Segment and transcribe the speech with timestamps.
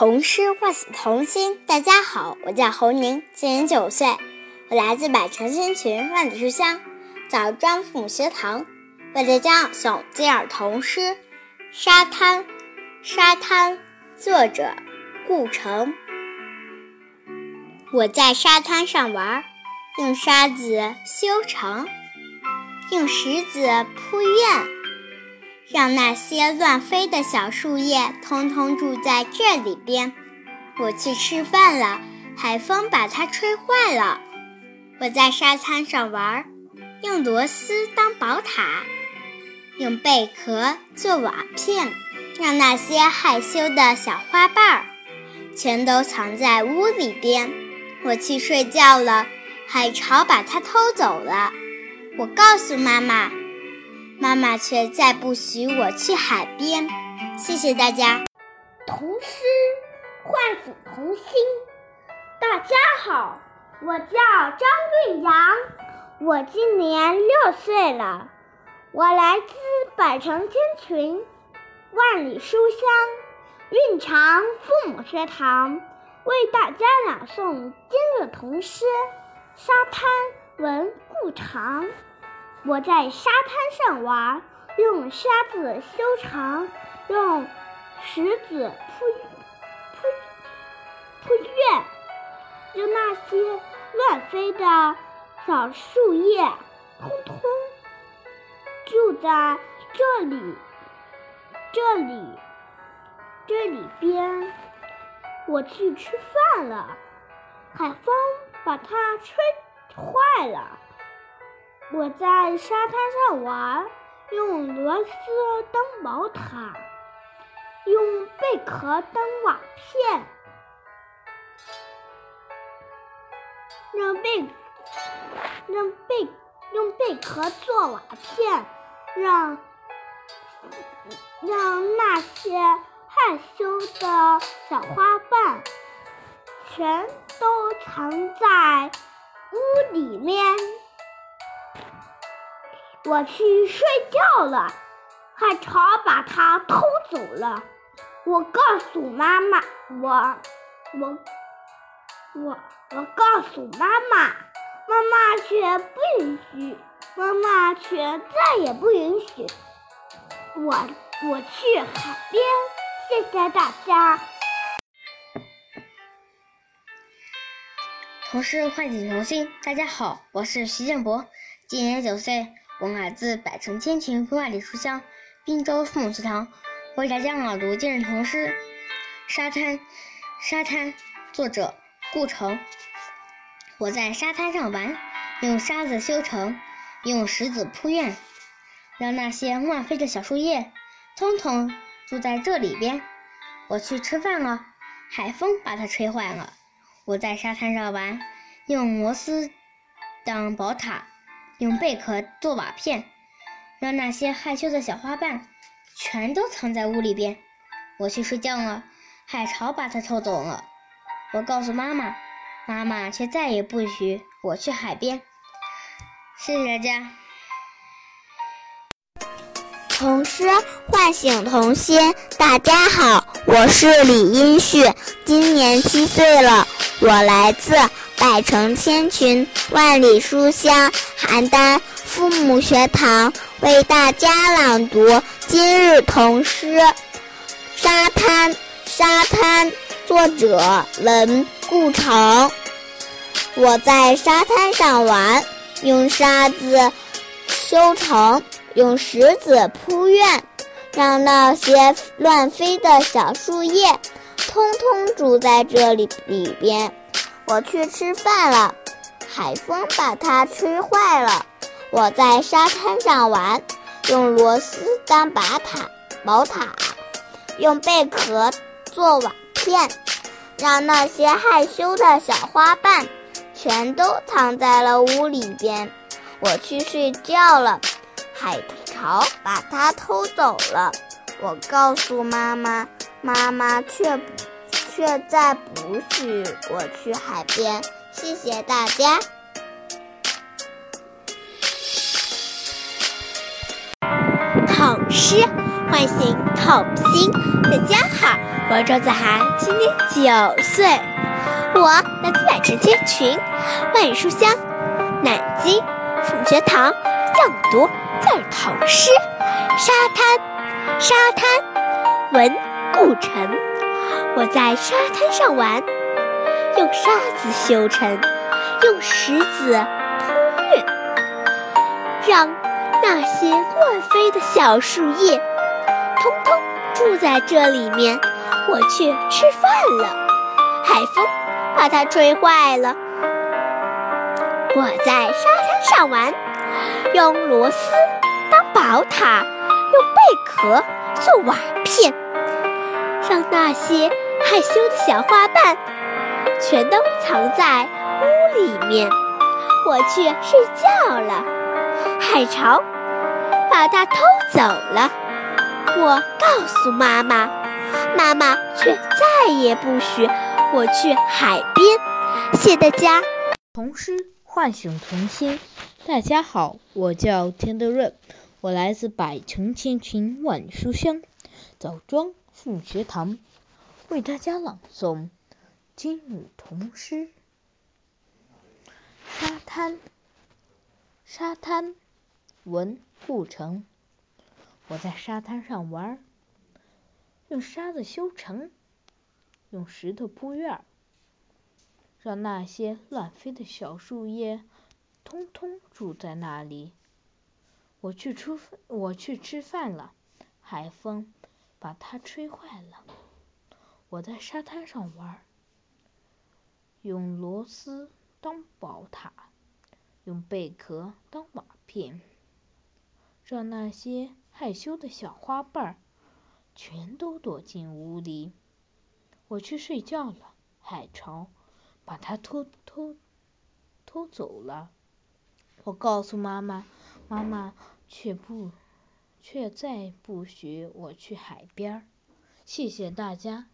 [0.00, 1.60] 童诗唤醒童心。
[1.66, 4.16] 大家好，我叫侯宁，今年九岁，
[4.70, 6.80] 我来自百城千群万里书香
[7.28, 8.64] 枣庄父母学堂，
[9.14, 11.00] 为大家诵今儿童诗
[11.70, 12.44] 《沙滩》。
[13.02, 13.78] 沙滩，
[14.16, 14.72] 作者
[15.26, 15.92] 顾城。
[17.92, 19.44] 我在沙滩上玩，
[19.98, 21.86] 用沙子修城，
[22.90, 24.79] 用石子铺院。
[25.72, 30.12] 让那些乱飞的小树叶通通住在这里边。
[30.78, 32.00] 我去吃饭了，
[32.36, 34.20] 海风把它吹坏了。
[35.00, 36.44] 我在沙滩上玩，
[37.02, 38.82] 用螺丝当宝塔，
[39.78, 41.92] 用贝壳做瓦片，
[42.38, 44.84] 让那些害羞的小花瓣儿
[45.56, 47.50] 全都藏在屋里边。
[48.04, 49.26] 我去睡觉了，
[49.68, 51.52] 海潮把它偷走了。
[52.18, 53.30] 我告诉妈妈。
[54.20, 56.86] 妈妈却再不许我去海边。
[57.38, 58.20] 谢谢大家。
[58.86, 59.44] 童诗
[60.22, 61.24] 唤醒童心。
[62.38, 63.38] 大家好，
[63.80, 64.68] 我叫张
[65.08, 65.32] 瑞阳，
[66.20, 68.28] 我今年六岁了，
[68.92, 69.54] 我来自
[69.96, 71.24] 百城千群，
[71.92, 72.80] 万里书香
[73.70, 75.80] 蕴长父母学堂，
[76.24, 78.84] 为大家朗诵今日童诗
[79.56, 80.10] 《沙滩》
[80.62, 81.86] 闻故长。
[82.66, 84.42] 我在沙滩上玩，
[84.76, 86.68] 用沙子修长，
[87.08, 87.46] 用
[88.02, 89.06] 石子铺
[89.96, 90.08] 铺
[91.24, 91.82] 铺院，
[92.74, 93.60] 让那些
[93.94, 94.96] 乱飞的
[95.46, 96.44] 小树叶
[96.98, 97.40] 通通
[98.84, 99.58] 住在
[99.94, 100.54] 这里，
[101.72, 102.38] 这里，
[103.46, 104.52] 这里边。
[105.48, 106.10] 我去吃
[106.54, 106.96] 饭了，
[107.74, 108.14] 海风
[108.64, 109.34] 把它吹
[109.96, 110.78] 坏了。
[111.92, 112.94] 我在沙滩
[113.28, 113.84] 上玩，
[114.30, 115.10] 用螺丝
[115.72, 116.72] 当宝塔，
[117.84, 120.24] 用贝壳当瓦片，
[123.92, 124.48] 让贝
[125.66, 126.28] 让贝
[126.72, 128.64] 用贝壳做瓦片，
[129.16, 129.58] 让
[131.42, 132.56] 让那些
[133.08, 135.60] 害羞的小花瓣
[136.68, 137.08] 全
[137.40, 138.92] 都藏在
[139.52, 140.56] 屋里面。
[143.06, 143.80] 我去睡
[144.10, 144.70] 觉了，
[145.34, 147.64] 海潮把它偷走了。
[148.26, 149.58] 我告诉妈妈，
[150.02, 150.36] 我
[151.00, 151.18] 我
[152.34, 152.58] 我
[152.90, 154.28] 我告诉妈妈，
[154.86, 156.78] 妈妈却不允许，
[157.16, 159.46] 妈妈却再也不允许
[160.56, 160.88] 我
[161.30, 162.42] 我去海边。
[163.08, 164.20] 谢谢大家。
[168.30, 169.50] 童诗唤醒童心。
[169.64, 171.24] 大家好，我是徐建博，
[171.66, 172.59] 今年九岁。
[172.80, 175.02] 我来自百城千群万里书香
[175.44, 176.48] 滨州父母学堂，
[176.96, 178.48] 为大家朗读今日童诗
[179.28, 179.78] 《沙滩》。
[180.40, 180.94] 沙滩，
[181.30, 181.74] 作者
[182.10, 182.58] 顾城。
[183.76, 184.96] 我在沙滩上玩，
[185.42, 186.58] 用沙子修城，
[187.04, 188.16] 用石子铺院，
[188.98, 190.72] 让那些乱飞的小树叶
[191.18, 191.70] 通通
[192.08, 193.02] 住在这里边。
[193.68, 194.64] 我去吃饭了，
[195.10, 196.54] 海风把它吹坏了。
[197.04, 198.18] 我在沙滩上玩，
[198.68, 199.50] 用螺丝
[200.24, 201.09] 当宝塔。
[201.60, 203.04] 用贝壳做瓦片，
[203.80, 205.46] 让那些害羞的小花瓣
[205.94, 207.36] 全都藏在屋里边。
[207.98, 208.82] 我去睡觉了，
[209.26, 210.64] 海潮把它偷走了。
[211.34, 212.16] 我告诉妈妈，
[212.66, 215.20] 妈妈却再也不许我去海边。
[216.38, 217.10] 谢谢大家。
[219.90, 220.44] 童诗
[220.88, 222.14] 唤醒童心。
[222.38, 224.78] 大家好，我是李英旭，
[225.26, 226.66] 今年七岁了，
[227.00, 227.74] 我来自。
[228.18, 230.92] 百城千群，万里书香。
[231.18, 236.66] 邯郸父母学堂为大家朗读今日童诗
[237.76, 238.52] 《沙滩》。
[238.84, 239.72] 沙滩，
[240.06, 242.50] 作者文顾城。
[243.54, 245.42] 我在沙滩上玩，
[245.82, 246.92] 用沙子
[247.48, 248.42] 修城，
[248.74, 250.44] 用石子铺院，
[250.92, 253.98] 让那些乱飞的小树叶
[254.50, 256.92] 通通住在这里里边。
[257.46, 258.74] 我去吃饭了，
[259.32, 261.46] 海风把它吹坏了。
[261.92, 263.62] 我在沙滩上玩，
[264.08, 265.88] 用螺丝当宝塔，
[266.24, 266.66] 宝塔，
[267.58, 268.50] 用贝壳
[268.92, 269.88] 做瓦片，
[270.58, 273.06] 让那些害羞的小花瓣
[273.54, 275.92] 全都藏在了屋里边。
[276.40, 277.80] 我去睡觉了，
[278.34, 280.90] 海潮把它偷走了。
[281.42, 282.86] 我告诉妈妈，
[283.22, 284.22] 妈妈却不。
[284.92, 287.80] 却再不许我去海边。
[288.12, 289.18] 谢谢大家。
[294.66, 295.42] 童诗
[295.90, 297.32] 唤醒童心。
[297.62, 298.36] 大家好，
[298.68, 300.84] 我是周子涵，今年九岁，
[301.74, 301.88] 我
[302.22, 303.38] 来自百城千群，
[303.94, 304.50] 万里书香，
[305.22, 305.82] 南京
[306.22, 306.92] 父母学堂
[307.34, 307.88] 讲读
[308.20, 309.10] 教育童诗。
[309.78, 310.49] 沙滩，
[310.98, 311.48] 沙滩，
[312.32, 312.56] 文
[312.92, 313.56] 顾城。
[314.36, 315.82] 我在沙滩上玩，
[316.76, 318.18] 用沙子修成，
[318.82, 319.86] 用石子
[320.18, 320.32] 铺
[320.76, 320.84] 运，
[322.26, 322.48] 让
[323.02, 325.40] 那些乱飞的小树叶，
[326.20, 326.58] 通通
[326.94, 328.18] 住在这里面。
[328.68, 330.26] 我去吃饭了，
[330.84, 331.26] 海风
[331.76, 332.94] 把它吹坏了。
[334.76, 336.32] 我在沙滩上玩，
[337.14, 337.92] 用螺丝
[338.50, 339.44] 当宝塔，
[339.92, 340.84] 用贝壳
[341.20, 342.14] 做瓦片，
[343.28, 345.76] 让那些害羞的小花瓣
[346.60, 347.88] 全都藏在
[348.22, 349.10] 屋里面。
[349.86, 351.44] 我去睡觉了，
[352.20, 352.82] 海潮
[353.70, 354.16] 把它偷
[354.52, 355.10] 走了。
[355.96, 357.50] 我告诉妈妈，
[358.16, 360.28] 妈妈却再也不许
[360.72, 361.98] 我去海边。
[362.52, 363.22] 谢谢大家。
[363.72, 364.12] 童诗
[364.44, 365.58] 唤醒童心。
[366.06, 368.14] 大家好，我叫田德润，
[368.62, 371.22] 我来自百城千群万书香
[371.78, 373.38] 枣庄父母学堂，
[374.10, 375.30] 为大家朗诵
[375.96, 377.30] 今日童诗。
[379.26, 379.98] 沙滩，
[381.24, 381.94] 沙滩，
[382.64, 383.82] 文顾城。
[384.88, 386.22] 我在沙滩上玩，
[387.48, 388.70] 用沙子修城，
[389.70, 390.84] 用石头铺院，
[392.20, 394.62] 让那些乱飞的小树叶
[395.24, 396.92] 通通住在那里。
[398.00, 400.14] 我去吃我去吃饭了，
[400.60, 401.32] 海风
[401.78, 403.04] 把它吹坏了。
[404.08, 405.44] 我在沙滩上玩，
[407.02, 408.10] 用螺丝
[408.40, 409.32] 当宝塔，
[410.24, 412.20] 用贝壳当瓦片，
[413.44, 416.00] 让那些害羞的小花瓣
[416.74, 418.52] 全都躲进屋里。
[419.48, 421.48] 我去睡觉了，海潮
[422.04, 423.16] 把它偷偷
[424.06, 424.90] 偷走了。
[425.84, 426.86] 我告诉妈妈，
[427.30, 427.74] 妈妈
[428.08, 428.72] 却不
[429.40, 432.02] 却再不许我去海边儿。
[432.64, 433.68] 谢谢大家。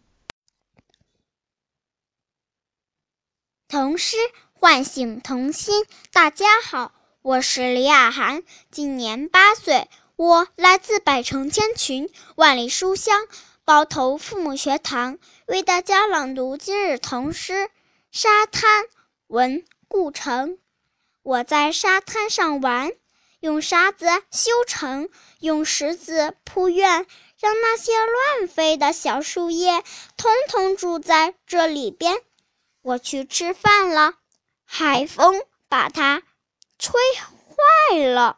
[3.67, 4.15] 童诗
[4.53, 5.87] 唤醒童心。
[6.11, 6.93] 大家好，
[7.23, 13.27] 我是李雅涵，今年八岁，我来自百城千群，万里书香
[13.65, 15.17] 包头父母学堂，
[15.47, 17.53] 为大家朗读今日童诗
[18.11, 18.85] 《沙滩》
[19.25, 20.59] 文顾城。
[21.23, 22.91] 我在沙滩上玩，
[23.47, 25.07] 用沙子修城，
[25.39, 27.07] 用石子铺院，
[27.39, 29.85] 让那些乱飞的小树叶
[30.17, 32.21] 通通住在这里边。
[32.81, 34.15] 我去吃饭了，
[34.65, 36.23] 海风把它
[36.77, 38.37] 吹坏了。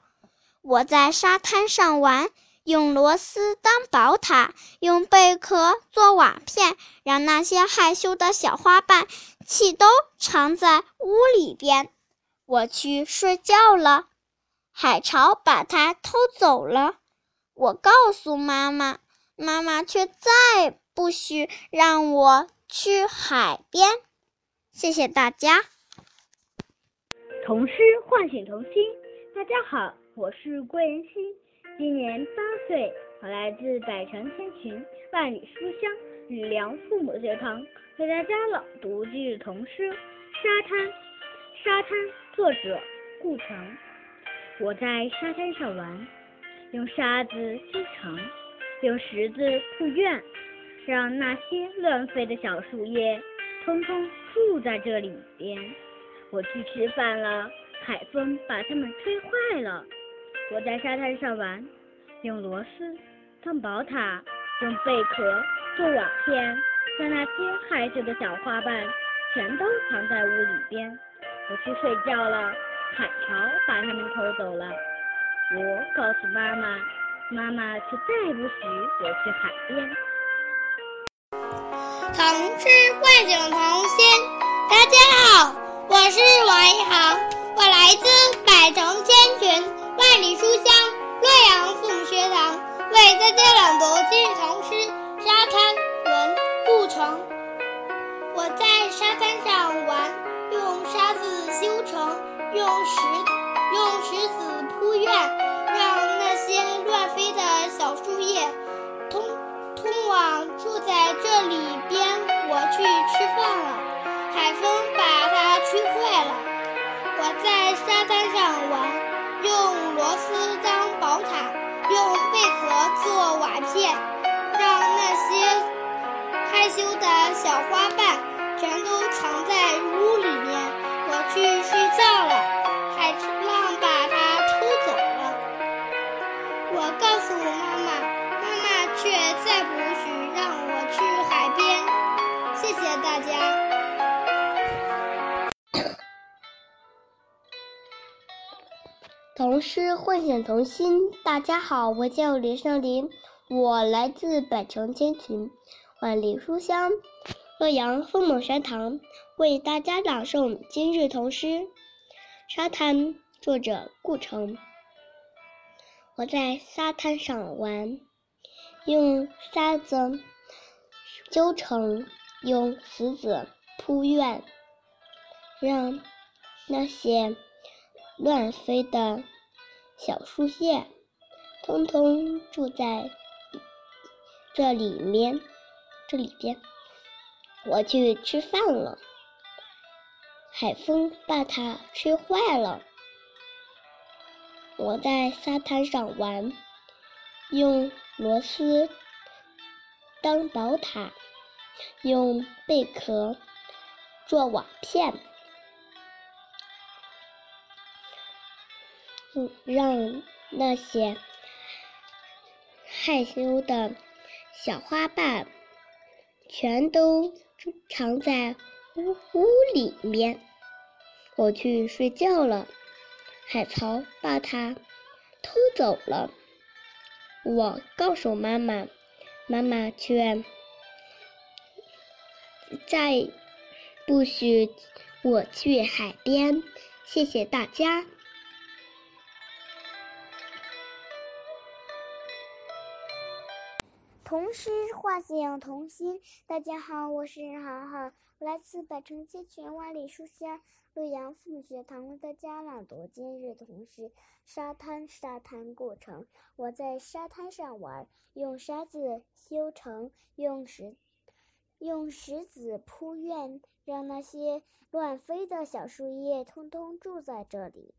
[0.62, 2.30] 我在沙滩上玩，
[2.64, 9.08] 用螺丝当宝塔，用贝壳做瓦片，让那些害羞的小花瓣
[9.44, 9.88] 气都
[10.20, 11.90] 藏在屋里边。
[12.46, 14.06] 我去睡觉了，
[14.82, 17.00] 海潮把它偷走了。
[17.54, 19.00] 我告诉妈妈，
[19.36, 23.90] 妈妈却再不许让我去海边。
[24.72, 25.64] 谢谢大家。
[27.46, 27.74] 童诗
[28.08, 28.72] 唤醒童心。
[29.36, 31.10] 大家好，我是郭妍希，
[31.78, 35.92] 今年八岁，我来自百城千群，万里书香
[36.30, 37.62] 吕梁父母学堂，
[37.98, 40.88] 为大家朗读今日童诗《沙滩》。
[41.66, 41.92] 沙滩，
[42.34, 42.80] 作者
[43.22, 43.78] 顾城。
[44.62, 46.08] 我在沙滩上玩，
[46.72, 48.20] 用沙子修城，
[48.82, 50.22] 用石子铺院，
[50.86, 53.22] 让那些乱飞的小树叶
[53.64, 55.58] 通通住在这里边。
[56.30, 57.50] 我去吃饭了，
[57.84, 59.86] 海风把它们吹坏了。
[60.52, 61.66] 我在沙滩上玩，
[62.24, 62.98] 用螺丝
[63.42, 64.22] 当宝塔，
[64.62, 65.42] 用贝壳
[65.78, 66.44] 做瓦片，
[67.00, 67.32] 让那些
[67.70, 68.86] 害羞的小花瓣
[69.34, 71.00] 全都藏在屋里边。
[71.50, 72.54] 我去睡觉了，
[72.98, 73.34] 海潮
[73.68, 74.66] 把它们偷走了。
[75.56, 75.60] 我
[75.96, 76.78] 告诉妈妈，
[77.30, 78.54] 妈妈却再不许
[79.02, 79.90] 我去海边。
[82.14, 82.68] 童诗
[83.00, 83.98] 唤醒童心。
[84.70, 85.54] 大家好，
[85.88, 87.20] 我是王一航，
[87.56, 88.06] 我来自
[88.46, 89.48] 百城千群，
[89.98, 90.74] 万里书香
[91.22, 92.58] 洛阳父母学堂，
[92.90, 94.74] 为大家朗读今日童诗
[95.24, 97.20] 《沙滩》文顾城。
[98.36, 100.30] 我在沙滩上玩。
[100.52, 102.20] 用沙子修城，
[102.52, 103.02] 用石
[103.76, 108.42] 用石子铺院让那些乱飞的小树叶
[109.10, 109.22] 通
[109.76, 112.08] 通往住在这里边
[112.50, 113.90] 我去吃饭了。
[114.34, 114.64] 海风
[114.98, 116.34] 把它吹坏了
[117.20, 118.74] 我在沙滩上玩
[119.44, 121.30] 用螺丝当宝塔
[121.92, 123.94] 用贝壳做瓦片
[124.58, 125.30] 让那些
[126.52, 128.09] 害羞的小花瓣
[149.62, 151.12] 诗唤醒童心。
[151.24, 153.10] 大家好，我叫李胜林，
[153.50, 155.52] 我来自百城千群，
[156.02, 156.92] 万里书香，
[157.60, 159.00] 洛阳凤梦山堂，
[159.38, 161.68] 为大家朗诵今日童诗。
[162.48, 164.58] 沙滩，作者顾城。
[166.16, 168.00] 我在沙滩上玩，
[168.86, 170.20] 用沙子
[171.32, 172.06] 揪成，
[172.44, 173.48] 用石子
[173.78, 174.42] 铺院，
[175.60, 176.00] 让
[176.68, 177.36] 那些。
[178.22, 179.24] 乱飞的
[180.00, 180.88] 小树叶，
[181.62, 183.12] 通通住在
[184.54, 185.42] 这里面。
[186.08, 186.60] 这里边，
[187.66, 188.98] 我去吃饭了。
[190.54, 192.82] 海风把它吹坏了。
[194.78, 196.54] 我在沙滩上玩，
[197.52, 198.90] 用螺丝
[200.22, 201.12] 当宝塔，
[202.04, 203.36] 用贝壳
[204.28, 205.14] 做瓦片。
[209.66, 211.16] 让那些
[212.86, 213.96] 害羞的
[214.54, 215.48] 小花瓣
[216.50, 217.34] 全都
[217.90, 218.56] 藏在
[218.96, 220.40] 屋屋里面。
[221.36, 222.68] 我去睡觉了，
[223.48, 224.76] 海草把它
[225.42, 226.32] 偷走了。
[227.46, 228.88] 我告诉妈妈，
[229.48, 230.44] 妈妈却
[232.88, 233.30] 再
[234.06, 234.70] 不许
[235.22, 236.62] 我去海边。
[237.06, 238.06] 谢谢大家。
[244.30, 246.22] 童诗唤醒童心。
[246.46, 250.62] 大家好，我是涵涵，我来自百城千群万里书香
[250.94, 254.12] 洛阳父母学堂为大家朗读今日童诗。
[254.46, 256.28] 沙滩，沙滩过程。
[256.58, 260.96] 我在沙滩上玩，用沙子修城，用石
[261.80, 267.96] 用石子铺院，让那些乱飞的小树叶通通住在这里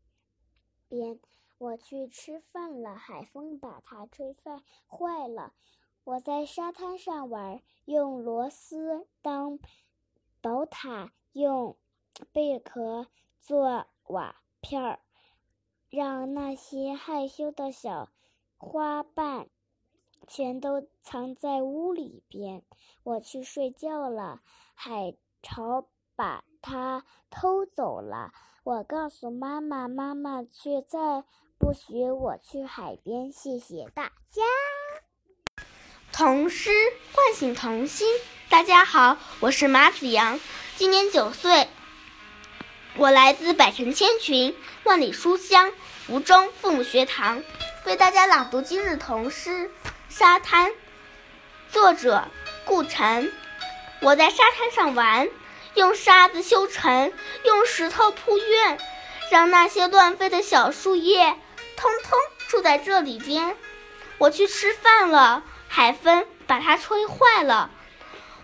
[0.87, 1.19] 边。
[1.57, 5.53] 我去吃饭了，海风把它吹坏坏了。
[6.03, 9.59] 我在沙滩上玩，用螺丝当
[10.41, 11.77] 宝塔，用
[12.31, 13.07] 贝壳
[13.39, 14.99] 做瓦片儿，
[15.89, 18.09] 让那些害羞的小
[18.57, 19.47] 花瓣
[20.27, 22.63] 全都藏在屋里边。
[23.03, 24.41] 我去睡觉了，
[24.73, 28.33] 海潮把它偷走了。
[28.63, 31.23] 我告诉妈妈，妈妈却再
[31.57, 33.31] 不许我去海边。
[33.31, 34.41] 谢谢大家。
[36.11, 36.71] 童诗
[37.13, 38.05] 唤醒童心。
[38.49, 40.41] 大家好，我是马子阳，
[40.75, 41.69] 今年九岁，
[42.97, 45.71] 我来自百城千群，万里书香
[46.07, 47.41] 吴中父母学堂，
[47.85, 49.49] 为大家朗读今日童诗
[50.09, 50.71] 《沙滩》。
[51.71, 52.25] 作者
[52.65, 53.31] 顾城。
[54.01, 55.29] 我在沙滩上玩，
[55.75, 57.13] 用沙子修城，
[57.45, 58.77] 用石头铺院，
[59.31, 61.37] 让那些乱飞的小树叶
[61.77, 63.55] 通通住在这里边。
[64.17, 65.43] 我去吃饭了。
[65.73, 67.71] 海风把它吹坏了。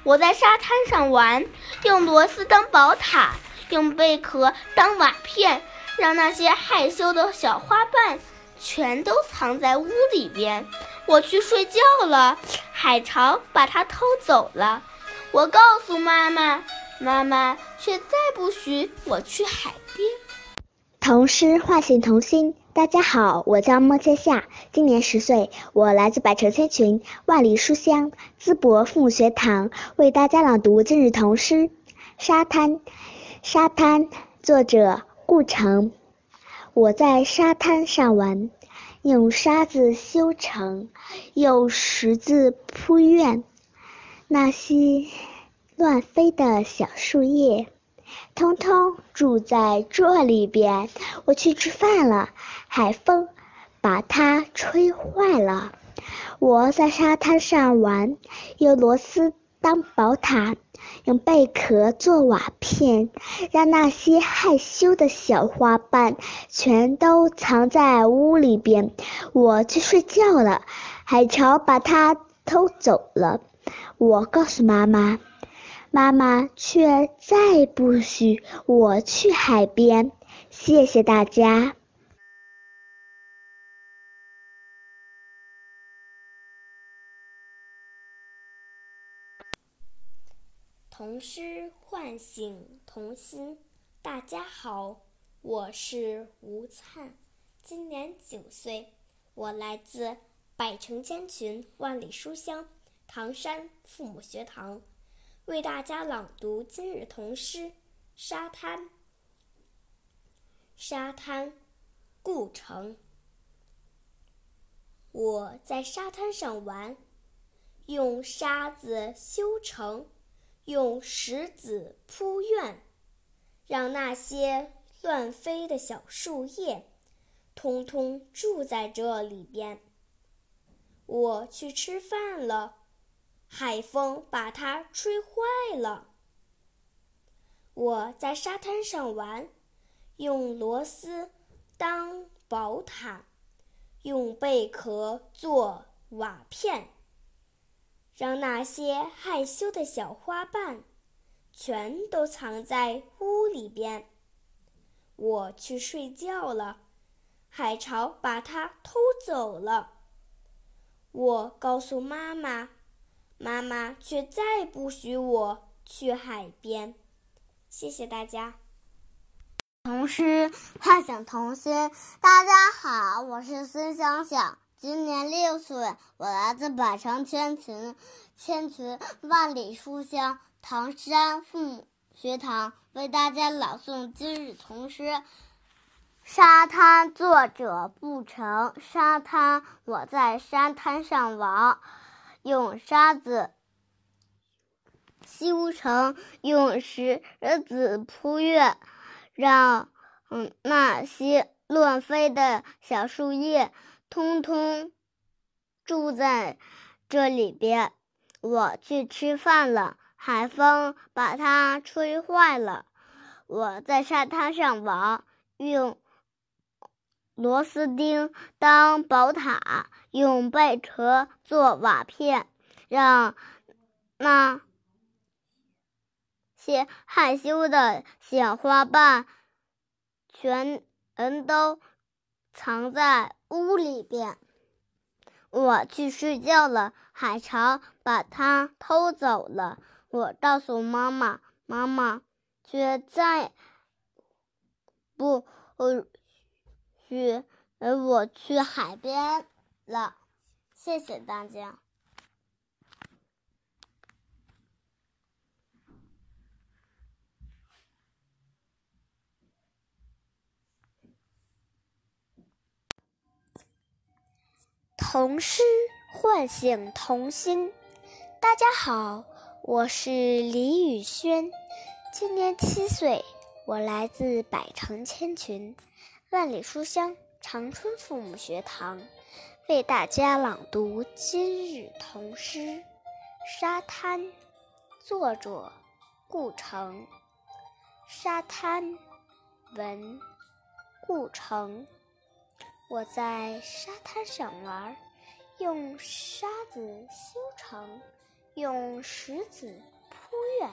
[0.04, 1.46] 我在沙滩上玩，
[1.84, 3.34] 用螺丝当宝塔，
[3.70, 5.62] 用贝壳当瓦片，
[5.98, 8.18] 让那些害羞的小花瓣
[8.58, 10.66] 全都藏在屋里边。
[11.06, 12.38] 我去睡觉了，
[12.72, 14.82] 海潮把它偷走了。
[15.32, 16.64] 我告诉妈妈，
[17.02, 20.10] 妈妈却再不许我去海边。
[21.02, 22.56] 童诗唤醒童心。
[22.78, 31.56] 大家好，我叫莫千夏，今年十岁，我来自百城千群，万里书香淄博父母学堂，为大家朗读今日童诗
[32.20, 32.74] 《沙滩》。
[33.42, 34.10] 沙滩，
[34.44, 35.92] 作者顾城。
[36.76, 38.52] 我在沙滩上玩，
[39.02, 40.90] 用沙子修城，
[41.34, 43.44] 用石子铺院，
[44.28, 44.76] 那些
[45.76, 47.66] 乱飞的小树叶。
[48.38, 50.90] 通通住在这里边。
[51.26, 52.30] 我去吃饭了，
[52.68, 53.28] 海风
[53.82, 55.72] 把它吹坏了。
[56.38, 58.16] 我在沙滩上玩，
[58.60, 60.56] 用螺丝当宝塔，
[61.04, 63.10] 用贝壳做瓦片，
[63.52, 66.16] 让那些害羞的小花瓣
[66.48, 68.92] 全都藏在屋里边。
[69.34, 70.62] 我去睡觉了，
[71.06, 72.16] 海潮把它
[72.46, 73.42] 偷走了。
[73.98, 75.18] 我告诉妈妈。
[75.92, 80.12] 妈妈却再不许我去海边。
[80.50, 81.76] 谢谢大家。
[90.90, 93.58] 童诗唤醒童心。
[94.02, 95.02] 大家好，
[95.42, 97.14] 我是吴灿，
[97.62, 98.94] 今年九岁，
[99.36, 100.18] 我来自
[100.56, 102.68] 百城千群万里书香
[103.06, 104.82] 唐山父母学堂，
[105.48, 107.60] 为大家朗读今日童诗
[108.18, 108.82] 《沙滩》。
[110.76, 111.54] 沙滩，
[112.22, 112.98] 顾城。
[115.14, 116.98] 我在沙滩上玩，
[117.86, 120.10] 用沙子修城。
[120.66, 122.84] 用石子铺院，
[123.68, 126.92] 让那些乱飞的小树叶，
[127.56, 129.80] 通通住在这里边。
[131.06, 132.87] 我去吃饭了，
[133.48, 136.14] 海风把它吹坏了。
[137.74, 139.50] 我在沙滩上玩，
[140.18, 141.32] 用螺丝
[141.78, 143.26] 当宝塔，
[144.04, 146.90] 用贝壳做瓦片。
[148.16, 150.84] 让那些害羞的小花瓣，
[151.52, 154.10] 全都藏在屋里边。
[155.16, 156.82] 我去睡觉了，
[157.48, 159.94] 海潮把它偷走了。
[161.12, 162.70] 我告诉妈妈，
[163.40, 166.96] 妈妈却再不许我去海边。
[167.70, 168.56] 谢谢大家。
[169.84, 170.52] 童诗
[170.82, 171.92] 唤醒童心。
[172.20, 174.58] 大家好，我是孙想想。
[174.76, 177.96] 今年六岁，我来自百城千群、
[178.36, 185.04] 千群万里书香唐山父母学堂，为大家朗诵今日童诗
[186.24, 187.10] 《沙滩》。
[187.14, 188.74] 作者：不成。
[188.82, 191.80] 沙滩，我在沙滩上玩，
[192.48, 193.52] 用沙子
[195.26, 197.22] 修成，用石
[197.68, 198.78] 子铺月，
[199.34, 199.92] 让
[200.30, 203.74] 嗯那些乱飞的小树叶。
[204.10, 204.94] 通通
[205.84, 206.58] 住在
[207.10, 207.92] 这里边。
[208.40, 212.86] 我去吃饭了，海风把它吹坏了。
[213.48, 215.26] 我在沙滩上玩，
[215.58, 216.00] 用
[217.38, 222.50] 螺丝钉当宝塔，用贝壳做瓦片，
[222.90, 223.36] 让
[224.18, 224.60] 那
[226.56, 229.26] 些害羞的小花瓣
[230.28, 230.84] 全
[231.46, 231.80] 都
[232.54, 233.36] 藏在。
[233.50, 234.38] 屋里边，
[235.52, 236.94] 我去睡觉了。
[237.14, 239.80] 海潮把它偷走了。
[240.10, 242.22] 我告诉妈妈，妈妈
[242.66, 243.54] 却再
[245.16, 245.48] 不
[247.08, 247.42] 去，
[247.80, 249.48] 呃我去海边
[249.86, 250.18] 了。
[250.76, 251.80] 谢谢大家。
[264.98, 265.64] 童诗
[266.12, 267.72] 唤醒童心。
[268.42, 269.24] 大家好，
[269.64, 271.50] 我是李宇轩，
[272.12, 273.24] 今年七岁，
[273.66, 275.74] 我来自百城千群、
[276.30, 279.02] 万里书香长春父母学堂，
[279.70, 282.60] 为大家朗读今日童诗
[283.62, 284.20] 《沙滩》。
[285.00, 285.72] 作者：
[286.28, 287.08] 顾城。
[288.10, 289.00] 沙滩，
[289.76, 290.20] 文，
[291.06, 291.88] 顾城。
[292.90, 294.98] 我在沙滩上玩，
[295.60, 298.02] 用沙子修城，
[298.56, 300.70] 用石子铺院，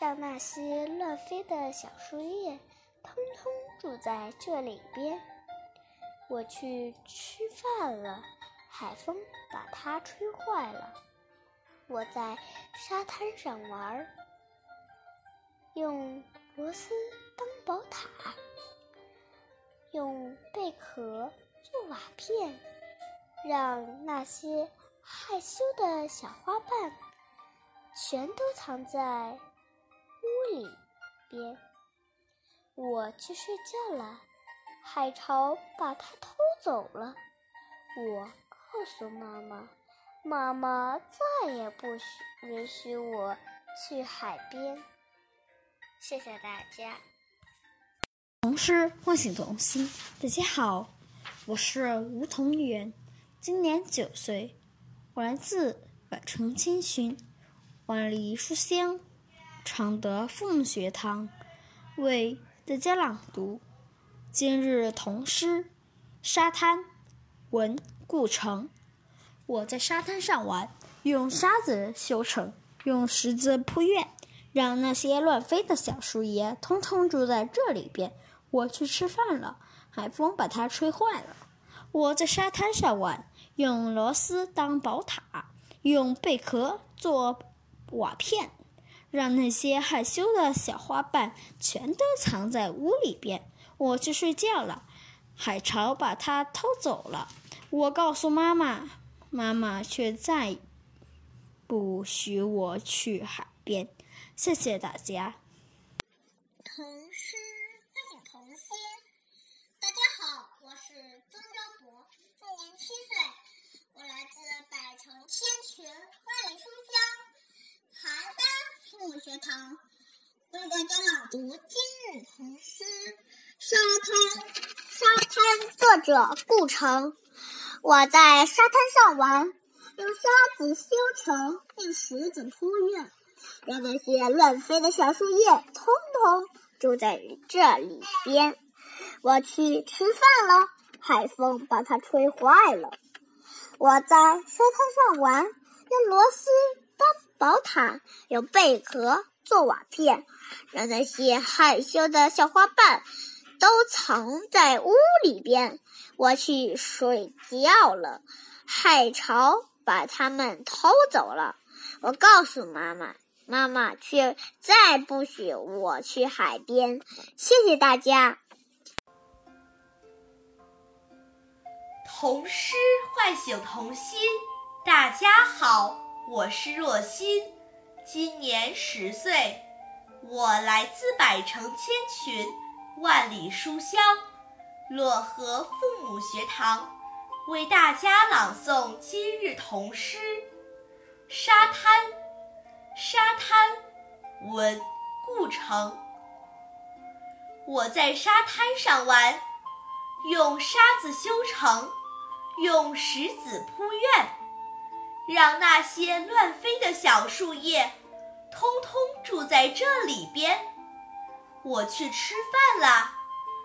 [0.00, 2.58] 让那些乱飞的小树叶
[3.02, 5.20] 通通住在这里边。
[6.28, 8.22] 我去吃饭了，
[8.70, 9.16] 海风
[9.52, 10.94] 把它吹坏了。
[11.88, 12.38] 我在
[12.74, 14.06] 沙滩上玩，
[15.74, 16.24] 用
[16.56, 16.94] 螺丝
[17.36, 18.08] 当宝塔。
[19.90, 21.30] 用贝壳
[21.62, 22.58] 做瓦片，
[23.44, 24.70] 让那些
[25.02, 26.92] 害羞的小花瓣
[27.94, 29.38] 全都藏在
[30.22, 30.66] 屋里
[31.28, 31.58] 边。
[32.74, 34.18] 我去睡觉了，
[34.82, 37.14] 海潮把它偷走了。
[37.98, 38.56] 我告
[38.86, 39.68] 诉妈妈，
[40.24, 43.36] 妈妈再也不许允许我
[43.76, 44.82] 去海边。
[46.00, 46.96] 谢谢大家。
[48.40, 49.86] 童诗唤醒童心。
[50.22, 50.94] 大家好，
[51.44, 52.94] 我是吴彤元，
[53.38, 54.56] 今年九岁，
[55.12, 57.18] 我来自百城千寻、
[57.84, 58.98] 万里书香
[59.62, 61.28] 常德父母学堂，
[61.98, 63.60] 为大家朗读
[64.30, 65.64] 今日童诗
[66.22, 66.78] 《沙滩》。
[67.50, 68.70] 文顾城。
[69.46, 70.68] 我在沙滩上玩，
[71.02, 72.52] 用沙子修城，
[72.84, 74.08] 用石子铺院，
[74.52, 78.12] 让那些乱飞的小树叶通通住在这里边。
[78.52, 79.58] 我去吃饭了，
[79.90, 81.36] 海风把它吹坏了。
[81.90, 85.50] 我在沙滩上玩，用螺丝当宝塔，
[85.82, 87.40] 用贝壳做
[87.90, 88.52] 瓦片，
[89.12, 93.52] 让那些害羞的小花瓣全都藏在屋里边。
[93.76, 94.88] 我去睡觉了，
[95.36, 97.28] 海潮把它偷走了。
[97.68, 98.88] 我告诉妈妈，
[99.28, 100.56] 妈妈却再
[101.66, 103.86] 不许我去海边。
[104.34, 105.36] 谢谢大家。
[106.64, 107.36] 童诗
[107.92, 108.66] 唤醒童心。
[109.78, 110.94] 大家好，我是
[111.30, 112.08] 曾昭博，
[112.40, 113.12] 今年七岁，
[113.92, 116.96] 我来自百城千群、万里书香
[117.92, 118.08] 邯
[119.02, 119.76] 动物学堂，
[120.52, 122.84] 为大家朗读今日童诗
[123.58, 124.44] 《沙滩》。
[124.90, 127.16] 沙滩，作者顾城。
[127.82, 129.52] 我在沙滩上玩，
[129.96, 130.84] 用沙子修
[131.16, 133.10] 城，用石子铺院，
[133.66, 135.84] 让那些乱飞的小树叶通
[136.14, 138.56] 通住在这里边。
[139.22, 140.68] 我去吃饭了，
[141.00, 142.92] 海风把它吹坏了。
[143.78, 146.50] 我在沙滩上玩，用螺丝
[146.96, 147.08] 当
[147.42, 150.24] 宝塔，用贝壳做瓦片，
[150.70, 153.02] 让那些害羞的小花瓣
[153.58, 154.92] 都藏在屋
[155.24, 155.80] 里边。
[156.16, 158.22] 我去睡觉了，
[158.64, 161.56] 海潮把它们偷走了。
[162.00, 167.00] 我告诉妈妈，妈妈却再不许我去海边。
[167.36, 168.38] 谢谢大家。
[172.06, 172.76] 童诗
[173.16, 174.20] 唤醒童心。
[174.84, 177.52] 大家好，我是若欣，
[178.04, 179.60] 今年十岁，
[180.22, 182.46] 我来自百城千群，
[182.98, 184.00] 万里书香。
[184.90, 186.96] 漯河父母学堂
[187.48, 190.18] 为大家朗诵今日童诗
[191.28, 192.06] 《沙滩》。
[192.94, 193.76] 沙滩，
[194.52, 194.80] 文
[195.26, 195.98] 顾城。
[197.66, 199.40] 我在沙滩上玩，
[200.30, 201.90] 用沙子修城，
[202.62, 204.28] 用石子铺院，
[205.28, 207.92] 让那些乱飞的小树叶，
[208.50, 210.74] 通通住在这里边。
[211.62, 213.12] 我去吃饭了。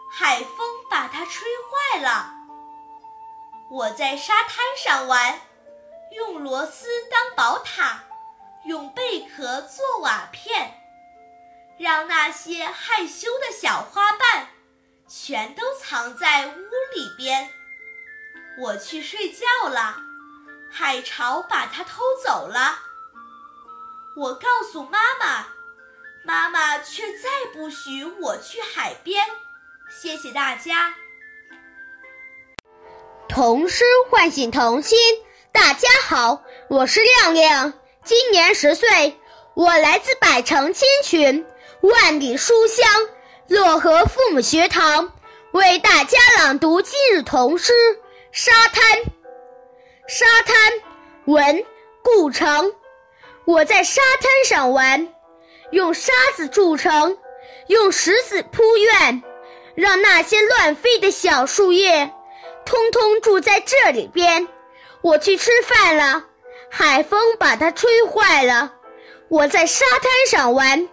[0.09, 0.57] 海风
[0.89, 1.47] 把它吹
[1.93, 2.33] 坏了。
[3.69, 5.41] 我在沙滩上玩，
[6.11, 8.05] 用螺丝当宝塔，
[8.63, 10.81] 用贝壳做瓦片，
[11.77, 14.47] 让那些害羞的小花瓣
[15.09, 16.59] 全都藏在屋
[16.95, 17.49] 里边。
[18.61, 19.97] 我去睡觉了，
[20.69, 22.79] 海潮把它偷走了。
[24.15, 25.47] 我告诉妈妈，
[26.23, 29.25] 妈妈却再不许我去海边。
[29.89, 30.93] 谢谢大家。
[33.29, 34.97] 童诗唤醒童心。
[35.51, 39.19] 大家好，我是亮亮，今年十岁，
[39.55, 41.45] 我来自百城千群、
[41.81, 42.85] 万里书香
[43.49, 45.13] 漯河父母学堂，
[45.51, 47.73] 为大家朗读今日童诗
[48.31, 48.83] 《沙滩》。
[50.09, 50.55] 沙滩，
[51.25, 51.65] 文
[52.01, 52.73] 顾城。
[53.43, 55.13] 我在沙滩上玩，
[55.71, 57.17] 用沙子筑城，
[57.67, 59.21] 用石子铺院。
[59.75, 62.09] 让那些乱飞的小树叶，
[62.65, 64.47] 通通住在这里边。
[65.01, 66.23] 我去吃饭了，
[66.71, 68.73] 海风把它吹坏了。
[69.27, 70.87] 我在沙滩上玩，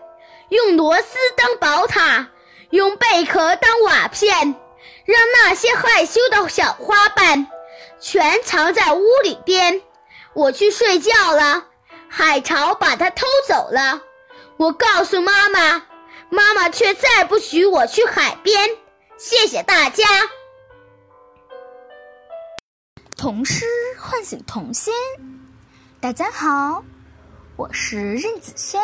[0.48, 2.29] 用螺丝当宝塔，
[2.70, 4.55] 用贝壳当瓦片，
[5.05, 7.46] 让那些害羞的小花瓣
[8.05, 9.81] 全藏在屋里边。
[10.35, 11.64] 我去睡觉了，
[12.07, 14.03] 海潮把它偷走了。
[14.59, 15.83] 我告诉妈妈。
[16.31, 18.71] 妈妈却再不许我去海边。
[19.17, 20.05] 谢谢大家。
[23.17, 23.64] 童诗
[23.99, 24.93] 唤醒童心。
[26.01, 26.85] 大家好，
[27.57, 28.83] 我是任子轩，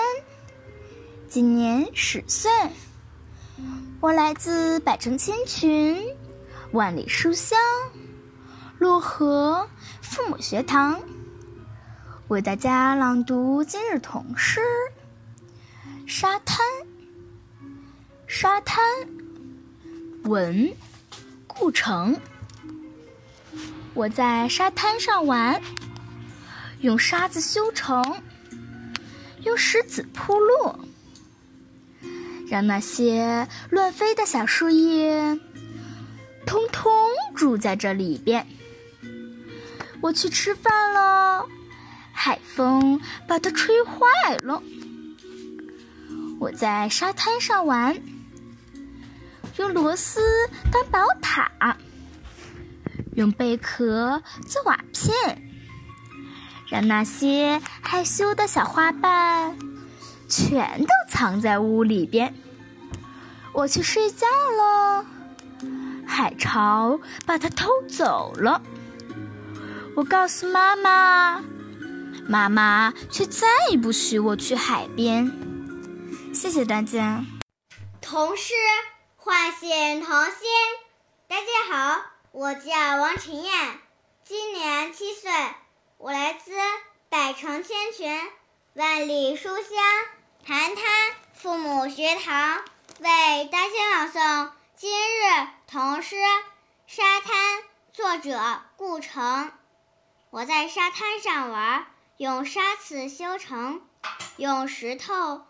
[1.28, 2.50] 今年十岁，
[4.00, 6.16] 我来自百城千群、
[6.72, 7.58] 万里书香
[8.80, 9.68] 漯河
[10.00, 10.98] 父母学堂，
[12.28, 14.58] 为大家朗读今日童诗
[16.06, 16.66] 《沙滩》。
[18.26, 18.82] 沙滩，
[20.24, 20.72] 文，
[21.46, 22.18] 顾城。
[23.92, 25.60] 我在沙滩上玩，
[26.80, 28.02] 用沙子修城，
[29.42, 30.74] 用石子铺路，
[32.48, 35.38] 让那些乱飞的小树叶，
[36.46, 36.90] 通通
[37.34, 38.46] 住在这里边。
[40.02, 41.46] 我去吃饭了，
[42.12, 44.62] 海风把它吹坏了。
[46.38, 48.00] 我在沙滩上玩。
[49.56, 50.20] 用螺丝
[50.72, 51.76] 当宝塔，
[53.14, 55.42] 用贝壳做瓦片，
[56.70, 59.58] 让那些害羞的小花瓣
[60.28, 62.32] 全都藏在屋里边。
[63.52, 65.04] 我去睡觉了，
[66.06, 68.62] 海潮把它偷走了。
[69.96, 71.42] 我告诉妈妈，
[72.28, 75.30] 妈妈却再也不许我去海边。
[76.32, 77.24] 谢谢大家。
[78.00, 78.54] 童诗
[79.16, 80.34] 唤醒童心。
[81.26, 83.52] 大家好，我叫王晨燕，
[84.24, 85.30] 今年七岁，
[85.98, 86.52] 我来自
[87.08, 88.20] 百城千群，
[88.74, 89.66] 万里书香
[90.44, 90.84] 寒滩
[91.34, 92.62] 父母学堂，
[93.00, 96.14] 为大家朗诵今日童诗
[96.86, 97.58] 《沙滩》，
[97.92, 99.50] 作者顾城。
[100.30, 103.82] 我在沙滩上玩，用沙子修城，
[104.36, 105.42] 用石头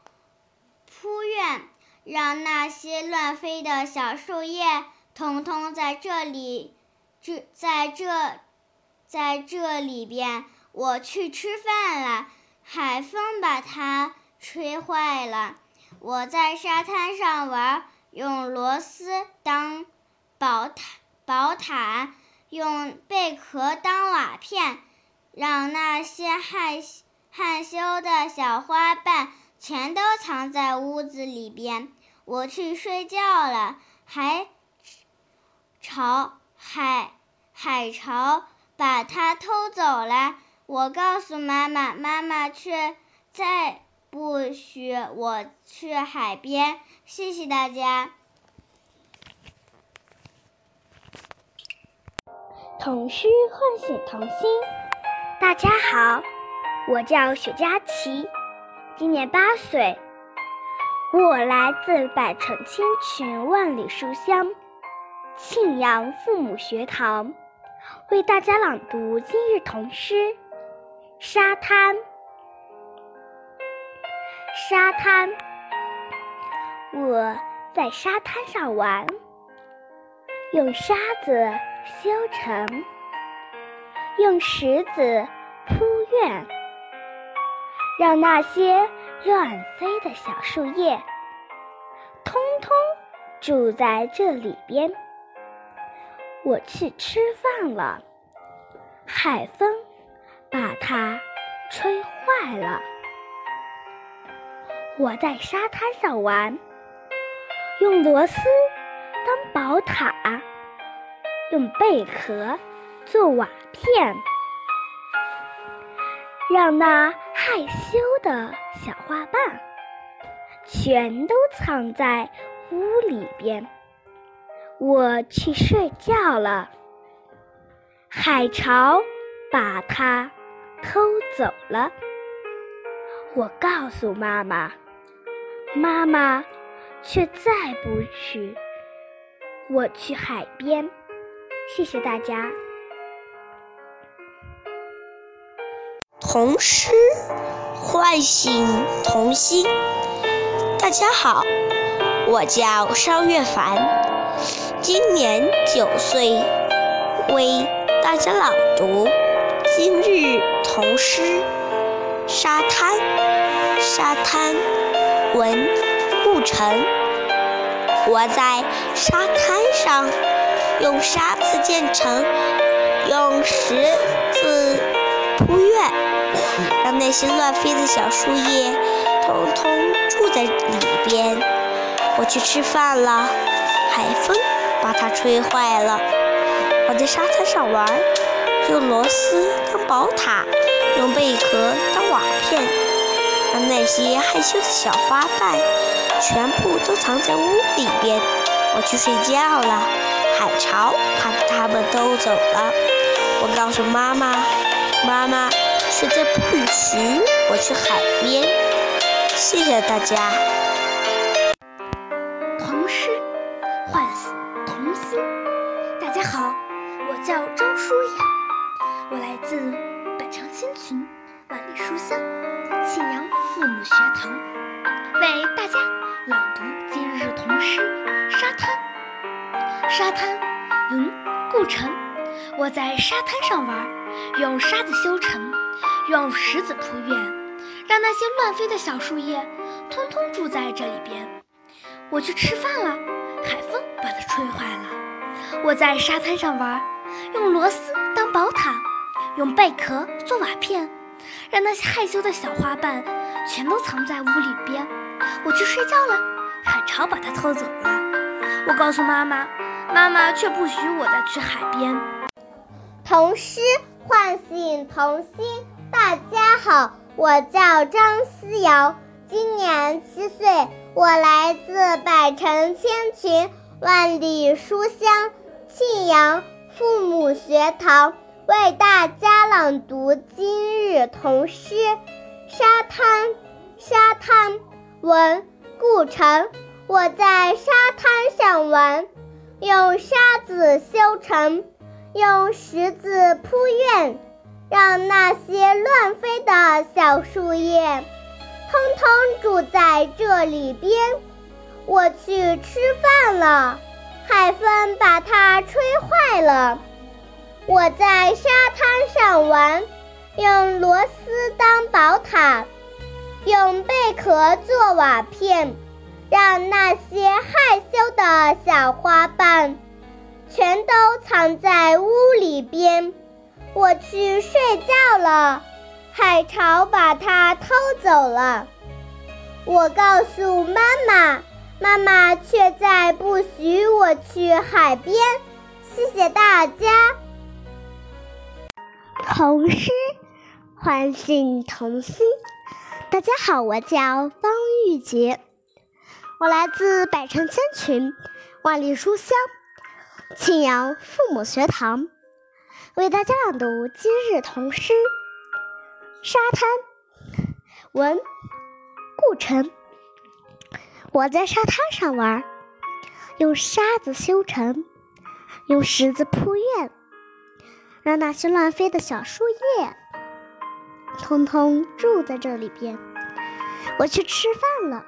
[0.87, 1.69] 铺院，
[2.03, 6.75] 让那些乱飞的小树叶通通在这里，
[7.21, 8.41] 这在这，
[9.07, 10.47] 在这里边。
[10.73, 12.29] 我去吃饭了，
[12.63, 15.59] 海风把它吹坏了。
[15.99, 19.85] 我在沙滩上玩，用螺丝当
[20.39, 20.85] 宝塔，
[21.27, 22.15] 宝塔。
[22.51, 24.79] 用贝壳当瓦片，
[25.33, 26.83] 让那些害
[27.31, 31.93] 害羞的小花瓣全都藏在屋子里边。
[32.25, 33.19] 我去睡觉
[33.51, 34.49] 了，海
[35.81, 37.13] 潮海
[37.53, 38.45] 海潮
[38.77, 40.37] 把它偷走了。
[40.67, 42.97] 我告诉妈妈，妈妈却
[43.33, 46.81] 再不许我去海边。
[47.07, 48.11] 谢谢大家。
[52.81, 54.51] 童诗唤醒童心。
[55.39, 56.23] 大家好，
[56.89, 58.27] 我叫许佳琪，
[58.97, 59.99] 今年八岁，
[61.13, 64.47] 我来自百城千群万里书香
[65.37, 67.35] 庆阳父母学堂，
[68.11, 70.15] 为大家朗读今日童诗
[71.19, 71.95] 《沙滩》。
[74.71, 75.29] 沙滩，
[76.95, 77.37] 我
[77.75, 79.07] 在沙滩上玩，
[80.55, 80.95] 用沙
[81.27, 81.53] 子。
[81.85, 82.85] 修城，
[84.19, 85.27] 用石子
[85.67, 86.47] 铺院，
[87.99, 88.89] 让那些
[89.25, 91.01] 乱飞的小树叶，
[92.25, 92.73] 通通
[93.41, 94.91] 住在这里边。
[96.45, 98.03] 我去吃饭了，
[99.07, 99.69] 海风
[100.51, 101.21] 把它
[101.71, 102.81] 吹坏了。
[104.99, 106.59] 我在沙滩上玩，
[107.81, 108.41] 用螺丝
[109.27, 110.15] 当宝塔。
[111.51, 112.59] 用贝壳
[113.05, 114.15] 做瓦片，
[116.49, 119.61] 让那害羞的小花瓣
[120.65, 122.31] 全都藏在
[122.71, 123.67] 屋里边。
[124.79, 126.71] 我去睡觉了，
[128.09, 129.03] 海潮
[129.51, 130.31] 把它
[130.83, 131.01] 偷
[131.37, 131.91] 走了。
[133.35, 134.73] 我告诉妈妈，
[135.75, 136.45] 妈妈
[137.03, 138.57] 却再不许
[139.69, 140.89] 我去海边。
[141.77, 142.35] 谢谢大家。
[146.21, 146.91] 童诗
[147.77, 148.67] 唤醒
[149.05, 149.65] 童心。
[150.81, 151.45] 大家好，
[152.27, 153.77] 我叫邵月凡，
[154.81, 156.43] 今年九岁，
[157.33, 157.65] 为
[158.03, 159.07] 大家朗读
[159.77, 161.23] 今日童诗
[162.27, 162.97] 《沙滩》。
[163.81, 164.57] 沙滩，
[165.37, 165.69] 文
[166.25, 166.85] 顾城。
[168.09, 168.65] 我在
[168.97, 170.40] 沙滩上。
[170.81, 172.25] 用沙子建成，
[173.09, 173.75] 用石
[174.33, 174.81] 子
[175.39, 175.93] 铺院，
[176.85, 178.73] 让那些乱飞的小树叶
[179.27, 179.71] 通通
[180.09, 180.51] 住在里
[181.05, 181.37] 边。
[182.19, 183.29] 我去吃饭了，
[183.93, 184.37] 海风
[184.83, 186.01] 把它吹坏了。
[186.89, 187.87] 我在沙滩上玩，
[188.71, 190.45] 用螺丝当宝塔，
[190.99, 192.63] 用贝壳当瓦片，
[193.53, 195.59] 让那些害羞的小花瓣
[196.21, 197.41] 全部都藏在屋
[197.77, 198.19] 里边。
[198.77, 199.83] 我去睡觉了。
[200.41, 202.73] 海潮把他们都走了。
[203.43, 204.43] 我告诉妈妈，
[205.07, 205.51] 妈妈
[205.91, 208.49] 现在不允许我去海边。
[209.37, 210.17] 谢谢大家。
[234.41, 235.53] 用沙子修城，
[236.09, 237.09] 用石子铺院，
[237.87, 239.47] 让那些乱飞的小树叶
[239.91, 241.29] 通通住在这里边。
[242.09, 242.97] 我去吃饭了，
[243.45, 245.61] 海风把它吹坏了。
[245.63, 246.81] 我在沙滩上玩，
[247.35, 248.73] 用螺丝当宝塔，
[249.37, 250.89] 用贝壳做瓦片，
[251.51, 253.05] 让那些害羞的小花瓣
[253.47, 254.87] 全都藏在屋里边。
[255.45, 256.19] 我去睡觉了，
[256.65, 258.01] 海潮把它偷走了。
[258.67, 259.47] 我告诉妈妈。
[259.93, 262.01] 妈妈却不许我再去海边。
[263.05, 263.61] 童诗
[264.11, 265.47] 唤醒童心。
[265.93, 268.97] 大家好，我叫张思瑶，
[269.29, 273.49] 今年七岁，我来自百城千群、
[273.81, 275.31] 万里书香
[275.69, 276.43] 庆阳
[276.77, 278.15] 父母学堂，
[278.47, 281.77] 为大家朗读今日童诗
[282.49, 283.29] 《沙滩》。
[283.79, 284.59] 沙滩，
[285.03, 285.47] 文
[285.79, 286.49] 顾城。
[286.89, 289.07] 我在沙滩上玩，
[289.61, 291.63] 用沙子修城，
[292.13, 294.19] 用石子铺院，
[294.69, 297.81] 让那些乱飞的小树叶。
[298.71, 300.93] 通通住在这里边，
[301.87, 303.79] 我去吃饭了，
[304.27, 306.81] 海风把它吹坏了。
[307.67, 309.85] 我在沙滩上玩，
[310.37, 312.65] 用螺丝当宝塔，
[313.45, 315.77] 用贝壳做瓦片，
[316.29, 319.79] 让那些害羞的小花瓣
[320.51, 322.09] 全都藏在屋
[322.39, 323.15] 里边。
[323.73, 325.63] 我去睡觉了。
[326.13, 327.69] 海潮把它偷
[328.03, 328.67] 走了，
[329.65, 331.43] 我告诉妈妈，
[331.79, 335.17] 妈妈却在不许我去海边。
[335.95, 337.15] 谢谢大家。
[339.29, 339.91] 童诗
[340.77, 342.27] 唤醒童心。
[343.11, 344.53] 大家好，我叫方
[344.89, 345.41] 玉洁，
[346.41, 348.13] 我来自百城千群、
[348.63, 349.37] 万里书香
[350.37, 352.09] 庆阳父母学堂，
[352.95, 354.93] 为大家朗读今日童诗。
[356.23, 356.71] 沙滩，
[357.91, 358.17] 文
[359.17, 359.73] 顾城。
[361.13, 362.45] 我在沙滩上玩，
[363.39, 364.85] 用沙子修城，
[365.67, 366.93] 用石子铺院，
[368.03, 369.97] 让那些乱飞的小树叶，
[371.19, 372.97] 通通住在这里边。
[373.99, 375.05] 我去吃饭了，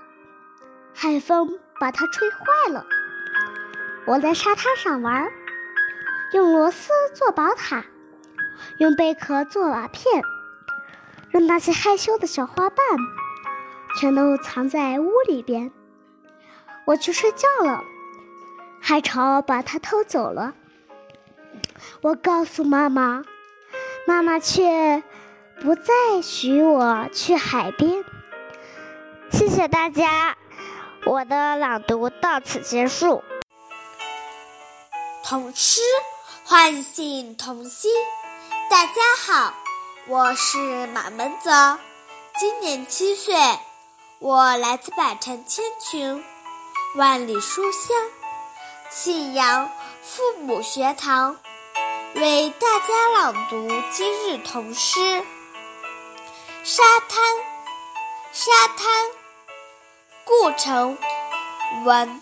[0.92, 2.85] 海风把它吹坏了。
[4.04, 5.30] 我在沙滩上玩，
[6.32, 7.84] 用螺丝做宝塔，
[8.78, 10.22] 用贝壳做瓦片。
[11.30, 12.84] 让那些害羞的小花瓣
[13.98, 15.72] 全都藏在屋里边。
[16.84, 17.82] 我去睡觉了，
[18.82, 20.52] 海潮把它偷走了。
[22.02, 23.24] 我告诉妈妈，
[24.06, 25.02] 妈妈却
[25.62, 28.04] 不再许我去海边。
[29.30, 30.36] 谢谢大家，
[31.06, 33.24] 我的朗读到此结束。
[35.32, 35.80] 童诗
[36.44, 37.90] 唤醒童心，
[38.68, 38.92] 大家
[39.24, 39.54] 好。
[40.06, 41.78] 我是马门泽，
[42.38, 43.34] 今年七岁，
[44.18, 46.22] 我来自百城千群，
[46.96, 47.96] 万里书香
[48.90, 49.70] 信阳
[50.02, 51.38] 父母学堂，
[52.14, 55.00] 为大家朗读今日童诗
[56.62, 57.24] 《沙滩》。
[58.34, 58.86] 沙滩，
[60.26, 60.98] 顾城，
[61.86, 62.20] 文。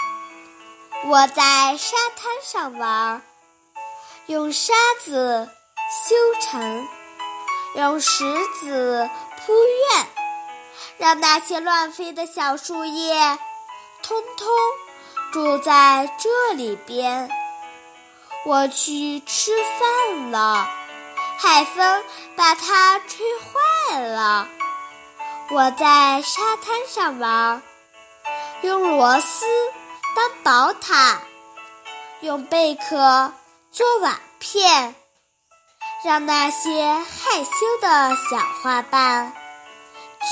[1.04, 3.22] 我在沙滩上玩，
[4.26, 5.48] 用沙子
[6.06, 6.88] 修城。
[7.76, 8.24] 用石
[8.60, 9.08] 子
[9.38, 10.06] 铺院，
[10.98, 13.38] 让那些乱飞的小树叶
[14.02, 14.48] 通通
[15.32, 17.30] 住在这里边。
[18.44, 20.68] 我去吃饭了，
[21.38, 22.04] 海风
[22.36, 24.48] 把它吹坏了。
[25.52, 27.62] 我在沙滩上玩，
[28.62, 29.46] 用螺丝
[30.42, 31.20] 宝塔，
[32.20, 33.32] 用贝壳
[33.70, 34.94] 做瓦片。
[36.02, 39.34] 让那些害羞的小花瓣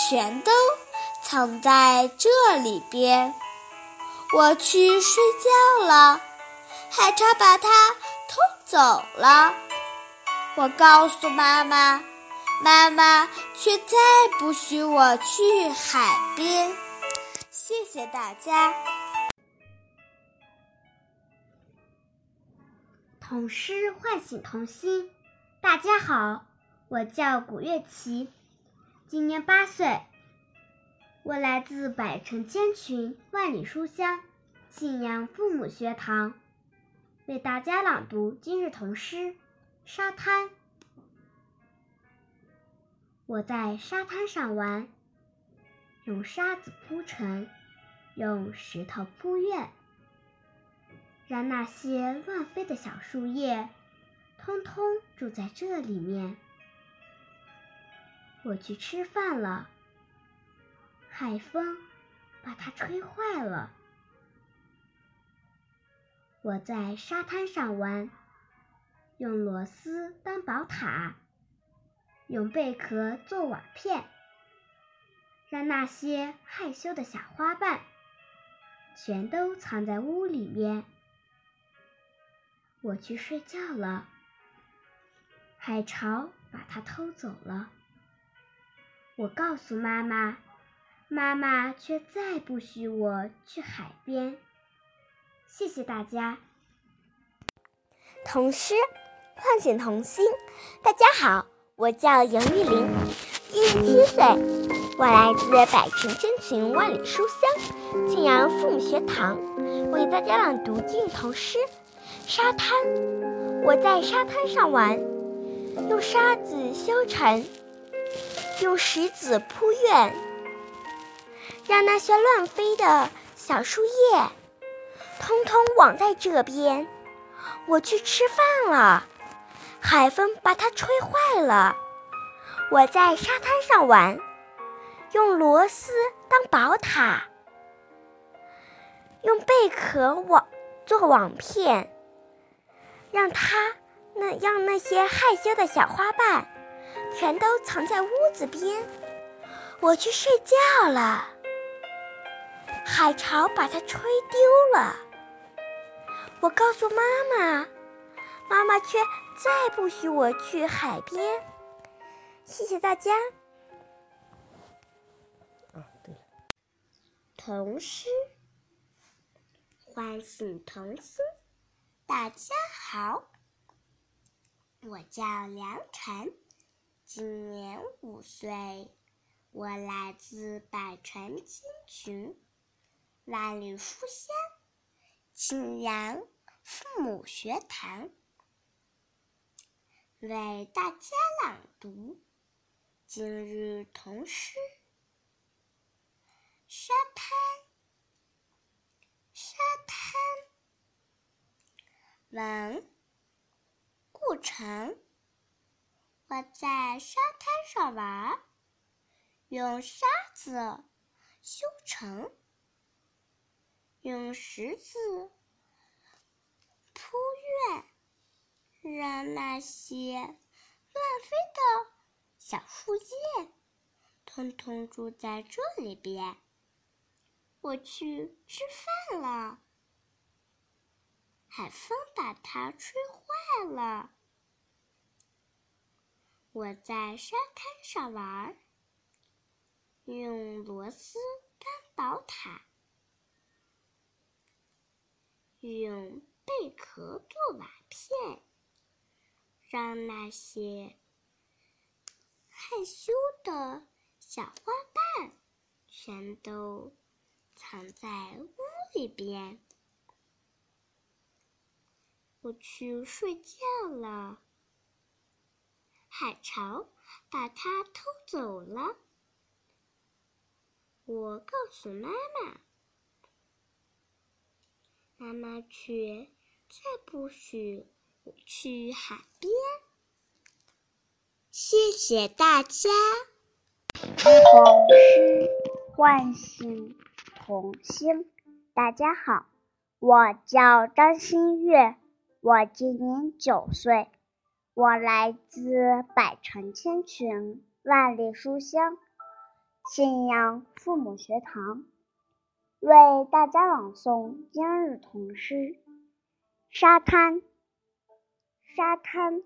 [0.08, 0.50] 全都
[1.22, 3.34] 藏在这里边。
[4.34, 6.20] 我去睡觉了，
[6.90, 9.52] 海潮把它偷走了。
[10.54, 12.02] 我告诉妈妈，
[12.62, 13.96] 妈妈却再
[14.38, 16.74] 不许我去海边。
[17.50, 18.72] 谢谢大家。
[23.28, 25.10] 童诗唤醒童心。
[25.60, 26.46] 大家好，
[26.88, 28.30] 我叫古月琪，
[29.06, 30.00] 今年八岁，
[31.24, 34.20] 我来自百城千群、万里书香
[34.70, 36.32] 信阳父母学堂，
[37.26, 39.16] 为大家朗读今日童诗
[39.84, 40.46] 《沙滩》。
[43.26, 44.88] 我在沙滩上玩，
[46.04, 47.46] 用沙子铺城，
[48.14, 49.68] 用石头铺院，
[51.28, 53.68] 让那些乱飞的小树叶。
[54.40, 54.82] 通通
[55.16, 56.36] 住在这里面。
[58.44, 59.68] 我去吃饭了，
[61.10, 61.76] 海风
[62.42, 63.70] 把它吹坏了。
[66.40, 68.08] 我在沙滩上玩，
[69.18, 71.16] 用螺丝当宝塔，
[72.26, 74.04] 用贝壳做瓦片，
[75.50, 77.80] 让那些害羞的小花瓣
[78.96, 80.84] 全都藏在屋里面。
[82.80, 84.06] 我去睡觉了。
[85.56, 87.70] 海潮把它偷走了。
[89.16, 90.38] 我告诉妈妈，
[91.08, 94.38] 妈妈却再不许我去海边。
[95.46, 96.38] 谢谢大家。
[98.24, 98.74] 童诗
[99.34, 100.24] 唤醒童心。
[100.82, 102.88] 大家好，我叫杨玉玲，
[103.50, 104.24] 今年七岁，
[104.98, 109.36] 我来自百城千群万里书香庆阳父母学堂，
[109.90, 111.58] 为大家朗读今日童诗。
[112.28, 112.76] 沙滩，
[113.64, 115.00] 我在沙滩上玩，
[115.88, 117.42] 用沙子修城，
[118.60, 120.14] 用石子铺院，
[121.66, 124.20] 让那些乱飞的小树叶，
[125.18, 126.86] 通通网在这边。
[127.66, 129.06] 我去吃饭了，
[129.80, 131.78] 海风把它吹坏了。
[132.70, 134.20] 我在沙滩上玩，
[135.12, 135.92] 用螺丝
[136.28, 137.22] 当宝塔，
[139.22, 140.46] 用贝壳网
[140.84, 141.90] 做网片，
[143.10, 143.74] 让他
[144.14, 146.46] 那让那些害羞的小花瓣
[147.16, 148.86] 全都藏在屋子边。
[149.80, 151.24] 我去睡觉了，
[152.84, 154.00] 海潮把它吹
[154.30, 154.40] 丢
[154.74, 154.96] 了。
[156.40, 157.02] 我告诉妈
[157.36, 157.66] 妈，
[158.48, 158.98] 妈妈却
[159.42, 161.42] 再不许我去海边。
[162.44, 163.12] 谢谢大家。
[165.72, 166.20] 啊，对了，
[167.36, 168.08] 童诗
[169.94, 171.24] 唤醒童心。
[172.08, 173.30] 大家好，
[174.80, 176.34] 我叫梁晨，
[177.04, 178.90] 今年五岁，
[179.50, 182.34] 我来自百城千群，
[183.26, 184.34] 万里书香。
[185.34, 186.26] 庆阳
[186.62, 188.08] 父母学堂
[190.20, 191.08] 为大家
[191.44, 192.18] 朗读
[193.04, 194.54] 今日童诗。
[196.66, 197.38] 沙滩，
[199.34, 200.12] 沙滩，
[202.30, 202.90] 文，
[204.12, 204.98] 顾城。
[206.28, 208.38] 我在沙滩上玩，
[209.48, 210.84] 用沙子
[211.40, 212.30] 修城。
[214.02, 214.98] 用石子
[216.92, 217.16] 铺
[217.70, 217.84] 院，
[218.94, 220.34] 让那些乱
[221.22, 221.92] 飞的
[222.38, 223.52] 小树叶
[224.24, 226.36] 通通住在这里边。
[227.60, 228.60] 我去吃
[229.10, 229.62] 饭了，
[231.58, 234.14] 海风把它吹坏了。
[236.52, 238.56] 我在沙滩上玩，
[240.04, 241.18] 用螺丝
[241.58, 242.62] 当宝塔。
[245.58, 248.40] 用贝壳做瓦片，
[249.68, 250.96] 让那些
[252.48, 253.84] 害羞的
[254.20, 254.72] 小花
[255.18, 255.36] 瓣
[255.88, 256.96] 全都
[257.56, 258.48] 藏在屋
[258.94, 259.60] 里边。
[262.48, 263.58] 我去睡觉
[263.90, 264.38] 了，
[266.08, 266.88] 海潮
[267.28, 268.96] 把它偷走了。
[271.04, 272.60] 我告诉妈妈。
[275.18, 276.30] 妈妈却
[276.70, 277.86] 再不许
[278.24, 279.52] 我去海边。
[281.50, 282.88] 谢谢大家。
[283.92, 285.50] 童诗
[285.94, 286.98] 唤醒
[287.34, 288.32] 童心。
[288.72, 289.46] 大家好，
[289.98, 291.96] 我叫张馨月，
[292.40, 294.08] 我今年九岁，
[294.72, 298.96] 我来自百城千群，万里书香，
[299.92, 301.84] 信阳父母学堂。
[302.78, 302.94] 为
[303.32, 305.80] 大家朗诵今日童诗。
[306.70, 307.42] 沙滩，
[308.76, 309.42] 沙滩，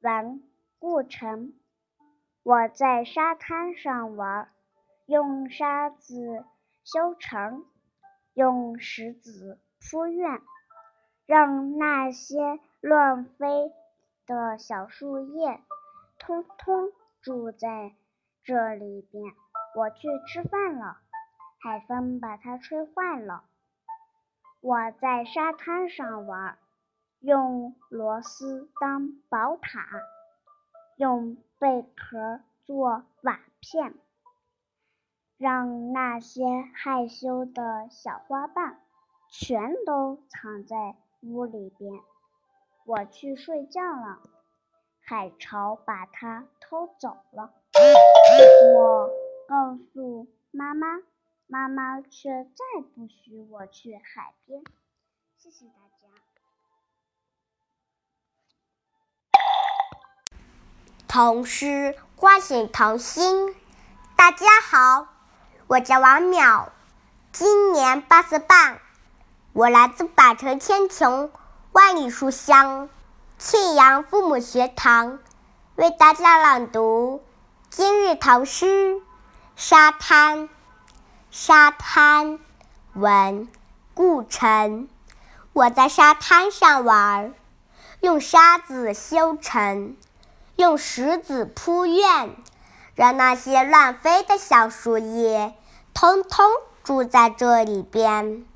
[0.00, 0.42] 文
[0.78, 1.52] 顾城。
[2.42, 4.50] 我在沙滩上玩，
[5.04, 6.46] 用沙子
[6.84, 7.66] 修城，
[8.32, 10.40] 用石子铺院，
[11.32, 13.72] 让那些乱飞
[14.26, 15.62] 的小树叶
[16.18, 17.94] 通通住在
[18.44, 19.32] 这里边。
[19.74, 20.98] 我去吃饭了。
[21.58, 23.44] 海风把它吹坏了。
[24.60, 26.58] 我在沙滩上玩，
[27.20, 29.86] 用螺丝当宝塔，
[30.96, 33.94] 用贝壳做瓦片，
[35.38, 38.78] 让那些害羞的小花瓣
[39.30, 42.00] 全都藏在屋里边。
[42.84, 44.20] 我去睡觉了，
[45.00, 47.54] 海潮把它偷走了。
[48.74, 49.10] 我
[49.48, 51.00] 告诉妈妈。
[51.48, 54.64] 妈妈却再不许我去海边。
[55.36, 56.08] 谢谢大家。
[61.06, 63.54] 童诗唤醒童心。
[64.16, 65.08] 大家好，
[65.66, 66.70] 我叫王淼，
[67.32, 68.80] 今年八岁半，
[69.54, 71.30] 我来自百城千穷
[71.72, 72.88] 万里书香
[73.36, 75.18] 庆阳父母学堂，
[75.74, 77.22] 为大家朗读
[77.68, 79.02] 今日唐诗。
[79.54, 80.48] 沙滩，
[81.30, 82.38] 沙滩，
[82.94, 83.46] 文，
[83.92, 84.88] 顾城。
[85.52, 87.34] 我在沙滩上玩，
[88.00, 89.98] 用沙子修城，
[90.56, 92.34] 用石子铺院，
[92.94, 95.54] 让那些乱飞的小树叶
[95.92, 96.50] 通通
[96.82, 98.46] 住在这里边。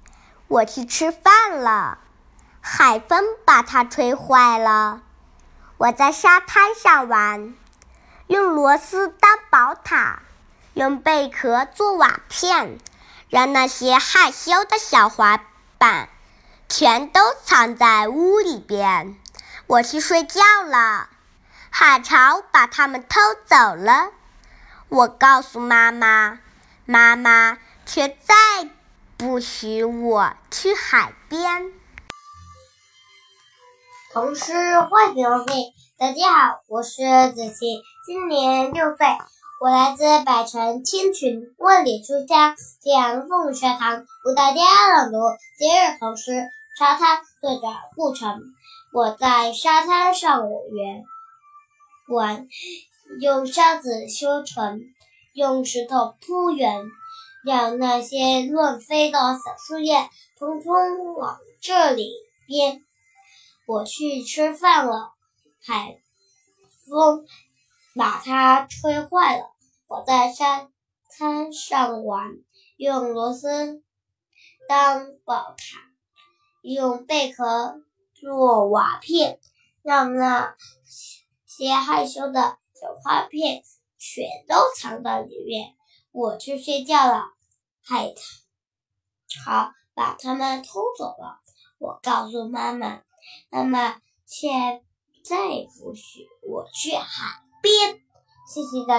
[0.48, 1.98] 我去吃饭了，
[2.60, 5.02] 海风把它吹坏了。
[5.76, 7.54] 我在沙滩上玩，
[8.28, 10.20] 用螺丝当宝塔，
[10.74, 12.78] 用贝壳做瓦片，
[13.28, 15.40] 让那些害羞的小滑
[15.78, 16.08] 板
[16.68, 19.16] 全都藏在屋里边。
[19.66, 21.08] 我去睡觉了，
[21.70, 24.12] 海潮把它们偷走了。
[24.88, 26.38] 我告诉妈妈，
[26.84, 28.70] 妈妈却再
[29.18, 31.72] 不许我去海边。
[34.12, 35.72] 童诗唤醒童心。
[35.96, 37.02] 大家好，我是
[37.32, 39.06] 子琪，今年六岁，
[39.62, 44.60] 我来自百城千群，万里书香揭阳凤学堂，为大家
[44.92, 45.16] 朗读
[45.58, 46.32] 今日童诗
[46.78, 48.42] 《沙滩》，作者顾城。
[48.92, 50.58] 我在沙滩上玩，
[52.08, 52.46] 玩，
[53.22, 54.82] 用沙子修城，
[55.32, 56.84] 用石头铺圆，
[57.46, 62.10] 让那些乱飞的小树叶通通往这里
[62.44, 62.84] 边。
[63.68, 65.12] 我去吃饭了，
[65.64, 65.96] 海
[66.84, 67.24] 风
[67.94, 69.52] 把它吹坏了。
[69.86, 70.68] 我在沙
[71.16, 72.32] 滩上玩，
[72.78, 73.80] 用螺丝
[74.68, 75.92] 当宝塔，
[76.62, 77.80] 用贝壳
[78.12, 79.38] 做瓦片，
[79.82, 80.56] 让那
[81.46, 83.62] 些害羞的小花片
[83.96, 85.76] 全都藏到里面。
[86.10, 87.35] 我去睡觉了，
[87.88, 88.12] 海
[89.28, 91.40] 潮把他们偷走了。
[91.78, 93.02] 我告诉妈妈。
[93.50, 94.82] 妈妈，现
[95.24, 95.36] 在
[95.78, 98.00] 不许我去海边。
[98.52, 98.94] 谢谢大。